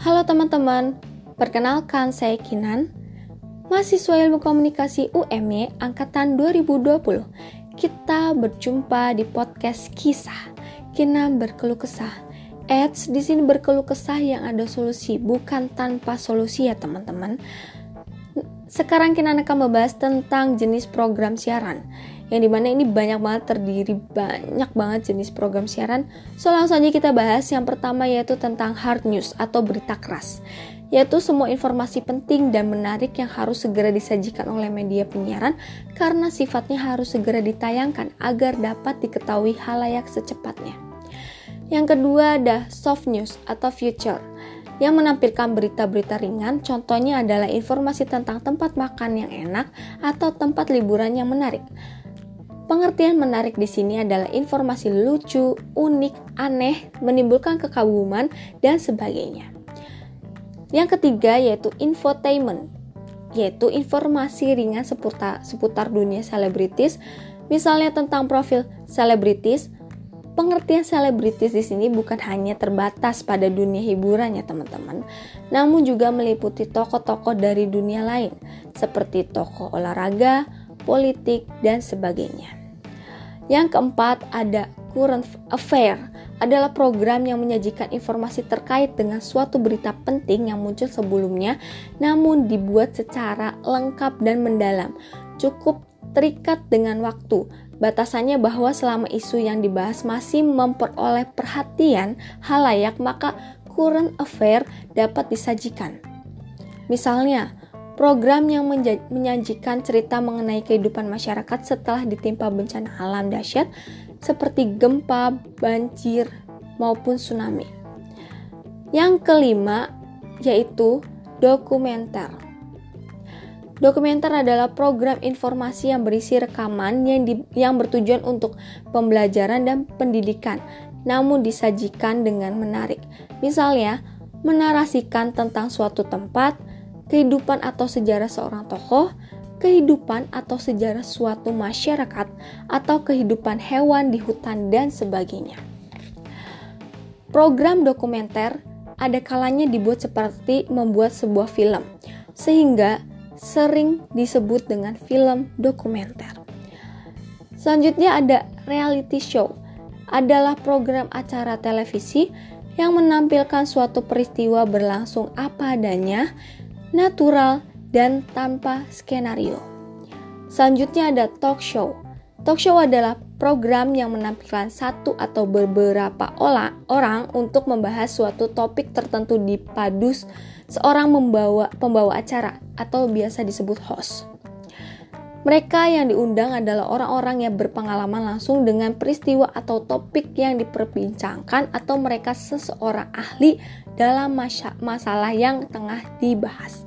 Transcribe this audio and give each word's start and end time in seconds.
Halo 0.00 0.24
teman-teman, 0.24 0.96
perkenalkan 1.36 2.08
saya 2.08 2.40
Kinan, 2.40 2.88
mahasiswa 3.68 4.16
ilmu 4.16 4.40
komunikasi 4.40 5.12
UMY 5.12 5.76
angkatan 5.76 6.40
2020. 6.40 7.20
Kita 7.76 8.32
berjumpa 8.32 9.12
di 9.12 9.28
podcast 9.28 9.92
kisah. 9.92 10.56
Kinan 10.96 11.36
berkeluh 11.36 11.76
kesah. 11.76 12.16
Eits, 12.64 13.12
di 13.12 13.20
sini 13.20 13.44
berkeluh 13.44 13.84
kesah 13.84 14.16
yang 14.16 14.48
ada 14.48 14.64
solusi, 14.64 15.20
bukan 15.20 15.68
tanpa 15.68 16.16
solusi 16.16 16.72
ya 16.72 16.80
teman-teman. 16.80 17.36
Sekarang 18.72 19.12
Kinan 19.12 19.44
akan 19.44 19.68
membahas 19.68 20.00
tentang 20.00 20.56
jenis 20.56 20.88
program 20.88 21.36
siaran 21.36 21.84
yang 22.30 22.40
di 22.40 22.48
mana 22.48 22.70
ini 22.70 22.86
banyak 22.86 23.18
banget 23.18 23.42
terdiri 23.50 23.98
banyak 24.14 24.70
banget 24.72 25.12
jenis 25.12 25.34
program 25.34 25.66
siaran. 25.66 26.06
So 26.38 26.54
langsung 26.54 26.78
aja 26.78 26.90
kita 26.94 27.10
bahas 27.10 27.50
yang 27.50 27.66
pertama 27.66 28.06
yaitu 28.06 28.38
tentang 28.38 28.72
hard 28.72 29.02
news 29.02 29.34
atau 29.36 29.60
berita 29.60 29.98
keras 29.98 30.40
yaitu 30.90 31.22
semua 31.22 31.46
informasi 31.46 32.02
penting 32.02 32.50
dan 32.50 32.66
menarik 32.66 33.14
yang 33.14 33.30
harus 33.30 33.62
segera 33.62 33.94
disajikan 33.94 34.50
oleh 34.50 34.66
media 34.66 35.06
penyiaran 35.06 35.54
karena 35.94 36.34
sifatnya 36.34 36.82
harus 36.82 37.14
segera 37.14 37.38
ditayangkan 37.38 38.10
agar 38.18 38.58
dapat 38.58 38.98
diketahui 38.98 39.54
halayak 39.54 40.10
secepatnya. 40.10 40.74
Yang 41.70 41.94
kedua 41.94 42.42
ada 42.42 42.66
soft 42.66 43.06
news 43.06 43.38
atau 43.46 43.70
future 43.70 44.18
yang 44.82 44.96
menampilkan 44.96 45.52
berita-berita 45.52 46.16
ringan, 46.18 46.64
contohnya 46.64 47.20
adalah 47.20 47.46
informasi 47.46 48.08
tentang 48.08 48.40
tempat 48.40 48.80
makan 48.80 49.12
yang 49.12 49.30
enak 49.30 49.68
atau 50.00 50.32
tempat 50.32 50.72
liburan 50.72 51.14
yang 51.14 51.28
menarik. 51.28 51.62
Pengertian 52.70 53.18
menarik 53.18 53.58
di 53.58 53.66
sini 53.66 53.98
adalah 53.98 54.30
informasi 54.30 54.94
lucu, 54.94 55.58
unik, 55.74 56.38
aneh, 56.38 56.94
menimbulkan 57.02 57.58
kekaguman, 57.58 58.30
dan 58.62 58.78
sebagainya. 58.78 59.50
Yang 60.70 60.94
ketiga 60.94 61.34
yaitu 61.34 61.74
infotainment, 61.82 62.70
yaitu 63.34 63.74
informasi 63.74 64.54
ringan 64.54 64.86
seputar, 64.86 65.42
seputar 65.42 65.90
dunia 65.90 66.22
selebritis, 66.22 67.02
misalnya 67.50 67.90
tentang 67.90 68.30
profil 68.30 68.62
selebritis. 68.86 69.66
Pengertian 70.38 70.86
selebritis 70.86 71.50
di 71.50 71.66
sini 71.66 71.90
bukan 71.90 72.22
hanya 72.22 72.54
terbatas 72.54 73.26
pada 73.26 73.50
dunia 73.50 73.82
hiburan 73.82 74.38
ya 74.38 74.46
teman-teman, 74.46 75.02
namun 75.50 75.82
juga 75.82 76.14
meliputi 76.14 76.70
tokoh-tokoh 76.70 77.34
dari 77.34 77.66
dunia 77.66 78.06
lain, 78.06 78.30
seperti 78.78 79.26
tokoh 79.26 79.74
olahraga, 79.74 80.46
politik, 80.86 81.50
dan 81.66 81.82
sebagainya. 81.82 82.59
Yang 83.50 83.74
keempat 83.74 84.30
ada 84.30 84.70
current 84.94 85.26
affair 85.50 85.98
adalah 86.38 86.70
program 86.70 87.26
yang 87.26 87.42
menyajikan 87.42 87.90
informasi 87.90 88.46
terkait 88.46 88.94
dengan 88.94 89.18
suatu 89.18 89.58
berita 89.58 89.90
penting 90.06 90.54
yang 90.54 90.62
muncul 90.62 90.86
sebelumnya 90.86 91.58
namun 91.98 92.46
dibuat 92.46 92.94
secara 92.94 93.58
lengkap 93.66 94.22
dan 94.22 94.46
mendalam. 94.46 94.94
Cukup 95.42 95.82
terikat 96.14 96.62
dengan 96.70 97.02
waktu. 97.02 97.50
Batasannya 97.82 98.38
bahwa 98.38 98.70
selama 98.70 99.10
isu 99.10 99.42
yang 99.42 99.64
dibahas 99.64 100.06
masih 100.06 100.46
memperoleh 100.46 101.26
perhatian 101.32 102.20
halayak 102.44 103.00
maka 103.02 103.34
current 103.66 104.14
affair 104.22 104.62
dapat 104.94 105.26
disajikan. 105.32 105.96
Misalnya, 106.86 107.54
Program 108.00 108.48
yang 108.48 108.64
menyajikan 109.12 109.84
cerita 109.84 110.24
mengenai 110.24 110.64
kehidupan 110.64 111.04
masyarakat 111.04 111.60
setelah 111.60 112.08
ditimpa 112.08 112.48
bencana 112.48 112.88
alam 112.96 113.28
dahsyat 113.28 113.68
seperti 114.24 114.80
gempa, 114.80 115.36
banjir, 115.60 116.32
maupun 116.80 117.20
tsunami. 117.20 117.68
Yang 118.88 119.20
kelima 119.20 119.92
yaitu 120.40 121.04
dokumenter. 121.44 122.32
Dokumenter 123.84 124.32
adalah 124.32 124.72
program 124.72 125.20
informasi 125.20 125.92
yang 125.92 126.00
berisi 126.00 126.40
rekaman 126.40 127.04
yang, 127.04 127.28
di, 127.28 127.44
yang 127.52 127.76
bertujuan 127.76 128.24
untuk 128.24 128.56
pembelajaran 128.96 129.68
dan 129.68 129.84
pendidikan, 129.84 130.56
namun 131.04 131.44
disajikan 131.44 132.24
dengan 132.24 132.56
menarik. 132.56 133.04
Misalnya, 133.44 134.00
menarasikan 134.40 135.36
tentang 135.36 135.68
suatu 135.68 136.00
tempat, 136.08 136.56
kehidupan 137.10 137.60
atau 137.60 137.90
sejarah 137.90 138.30
seorang 138.30 138.70
tokoh, 138.70 139.10
kehidupan 139.60 140.30
atau 140.32 140.56
sejarah 140.56 141.04
suatu 141.04 141.52
masyarakat, 141.52 142.30
atau 142.70 142.96
kehidupan 143.04 143.60
hewan 143.60 144.08
di 144.14 144.22
hutan, 144.22 144.72
dan 144.72 144.88
sebagainya. 144.88 145.58
Program 147.34 147.84
dokumenter 147.84 148.62
ada 148.96 149.18
kalanya 149.20 149.68
dibuat 149.68 150.00
seperti 150.00 150.70
membuat 150.72 151.12
sebuah 151.12 151.50
film, 151.50 151.84
sehingga 152.32 153.02
sering 153.36 154.00
disebut 154.16 154.70
dengan 154.70 154.96
film 154.96 155.52
dokumenter. 155.60 156.40
Selanjutnya 157.60 158.16
ada 158.16 158.38
reality 158.64 159.20
show, 159.20 159.60
adalah 160.10 160.58
program 160.58 161.06
acara 161.12 161.56
televisi 161.56 162.28
yang 162.74 162.96
menampilkan 162.96 163.68
suatu 163.68 164.02
peristiwa 164.02 164.64
berlangsung 164.64 165.30
apa 165.38 165.78
adanya 165.78 166.32
natural, 166.90 167.62
dan 167.90 168.22
tanpa 168.34 168.86
skenario. 168.90 169.58
Selanjutnya 170.50 171.10
ada 171.10 171.24
talk 171.26 171.58
show. 171.62 171.94
Talk 172.42 172.56
show 172.56 172.78
adalah 172.80 173.18
program 173.36 173.92
yang 173.92 174.16
menampilkan 174.16 174.72
satu 174.72 175.12
atau 175.18 175.44
beberapa 175.44 176.32
orang 176.40 177.28
untuk 177.36 177.68
membahas 177.68 178.08
suatu 178.08 178.48
topik 178.50 178.96
tertentu 178.96 179.36
di 179.36 179.60
padus 179.60 180.24
seorang 180.70 181.12
membawa 181.12 181.68
pembawa 181.76 182.22
acara 182.22 182.62
atau 182.78 183.10
biasa 183.10 183.44
disebut 183.44 183.78
host. 183.84 184.24
Mereka 185.40 185.88
yang 185.88 186.12
diundang 186.12 186.52
adalah 186.52 186.84
orang-orang 186.92 187.48
yang 187.48 187.56
berpengalaman 187.56 188.28
langsung 188.28 188.68
dengan 188.68 188.92
peristiwa 188.92 189.48
atau 189.48 189.80
topik 189.80 190.36
yang 190.36 190.60
diperbincangkan 190.60 191.72
atau 191.72 191.96
mereka 191.96 192.36
seseorang 192.36 193.08
ahli 193.16 193.56
dalam 193.96 194.36
masalah 194.84 195.32
yang 195.32 195.64
tengah 195.72 196.04
dibahas. 196.20 196.84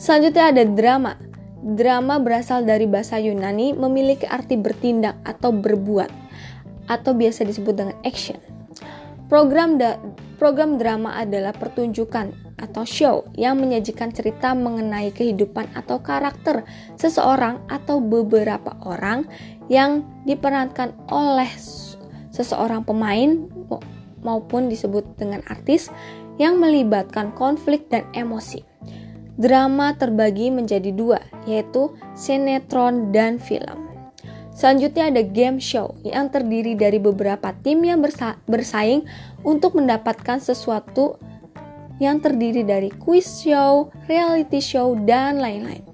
Selanjutnya 0.00 0.56
ada 0.56 0.64
drama. 0.64 1.12
Drama 1.58 2.16
berasal 2.16 2.64
dari 2.64 2.88
bahasa 2.88 3.20
Yunani 3.20 3.76
memiliki 3.76 4.24
arti 4.24 4.56
bertindak 4.56 5.20
atau 5.26 5.52
berbuat 5.52 6.08
atau 6.88 7.12
biasa 7.12 7.44
disebut 7.44 7.74
dengan 7.76 7.96
action. 8.08 8.40
Program 9.28 9.76
program 10.38 10.78
drama 10.78 11.18
adalah 11.18 11.50
pertunjukan 11.52 12.54
atau 12.58 12.82
show 12.86 13.16
yang 13.34 13.58
menyajikan 13.58 14.14
cerita 14.14 14.54
mengenai 14.54 15.10
kehidupan 15.10 15.74
atau 15.74 15.98
karakter 15.98 16.62
seseorang 16.94 17.62
atau 17.66 17.98
beberapa 17.98 18.78
orang 18.86 19.26
yang 19.66 20.06
diperankan 20.24 20.94
oleh 21.10 21.50
seseorang 22.30 22.86
pemain 22.86 23.50
maupun 24.22 24.70
disebut 24.70 25.18
dengan 25.18 25.42
artis 25.50 25.90
yang 26.38 26.62
melibatkan 26.62 27.34
konflik 27.34 27.90
dan 27.90 28.06
emosi. 28.14 28.62
Drama 29.38 29.94
terbagi 29.94 30.50
menjadi 30.50 30.90
dua, 30.90 31.22
yaitu 31.46 31.94
sinetron 32.18 33.14
dan 33.14 33.38
film. 33.38 33.87
Selanjutnya 34.58 35.14
ada 35.14 35.22
game 35.22 35.62
show 35.62 35.94
yang 36.02 36.34
terdiri 36.34 36.74
dari 36.74 36.98
beberapa 36.98 37.54
tim 37.62 37.78
yang 37.86 38.02
bersa 38.02 38.42
bersaing 38.50 39.06
untuk 39.46 39.78
mendapatkan 39.78 40.42
sesuatu 40.42 41.14
yang 42.02 42.18
terdiri 42.18 42.66
dari 42.66 42.90
quiz 42.90 43.46
show, 43.46 43.94
reality 44.10 44.58
show, 44.58 44.98
dan 45.06 45.38
lain-lain. 45.38 45.86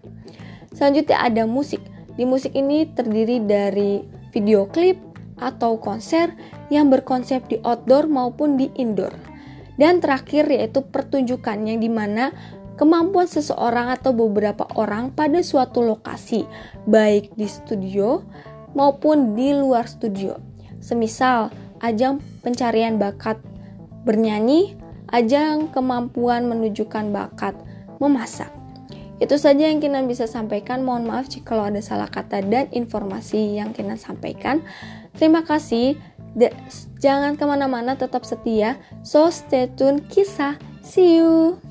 Selanjutnya 0.73 1.21
ada 1.21 1.45
musik. 1.45 1.85
Di 2.17 2.25
musik 2.25 2.57
ini 2.57 2.89
terdiri 2.89 3.45
dari 3.45 4.01
video 4.33 4.65
klip 4.65 4.97
atau 5.37 5.77
konser 5.77 6.33
yang 6.73 6.89
berkonsep 6.89 7.45
di 7.53 7.61
outdoor 7.69 8.09
maupun 8.09 8.57
di 8.57 8.73
indoor. 8.81 9.13
Dan 9.77 10.01
terakhir 10.01 10.49
yaitu 10.49 10.81
pertunjukan 10.89 11.69
yang 11.69 11.85
di 11.85 11.93
mana 11.93 12.33
kemampuan 12.75 13.27
seseorang 13.27 13.91
atau 13.91 14.15
beberapa 14.15 14.67
orang 14.75 15.15
pada 15.15 15.43
suatu 15.43 15.83
lokasi, 15.83 16.47
baik 16.87 17.35
di 17.39 17.47
studio 17.47 18.23
maupun 18.75 19.39
di 19.39 19.55
luar 19.55 19.89
studio. 19.89 20.37
Semisal 20.83 21.49
ajang 21.81 22.21
pencarian 22.45 23.01
bakat 23.01 23.41
bernyanyi, 24.05 24.77
ajang 25.09 25.73
kemampuan 25.73 26.45
menunjukkan 26.51 27.15
bakat 27.15 27.57
memasak. 28.03 28.53
Itu 29.23 29.39
saja 29.39 29.71
yang 29.71 29.79
Kinan 29.79 30.11
bisa 30.11 30.27
sampaikan. 30.27 30.83
Mohon 30.83 31.15
maaf 31.15 31.31
jika 31.31 31.57
ada 31.57 31.81
salah 31.81 32.11
kata 32.11 32.43
dan 32.45 32.67
informasi 32.75 33.57
yang 33.57 33.71
Kinan 33.71 33.97
sampaikan. 33.97 34.61
Terima 35.15 35.47
kasih. 35.47 35.97
De 36.35 36.51
jangan 36.99 37.39
ke 37.39 37.47
mana-mana, 37.47 37.95
tetap 37.95 38.27
setia. 38.27 38.75
So 39.07 39.31
stay 39.31 39.71
tune 39.71 40.03
kisah. 40.11 40.59
See 40.83 41.23
you. 41.23 41.63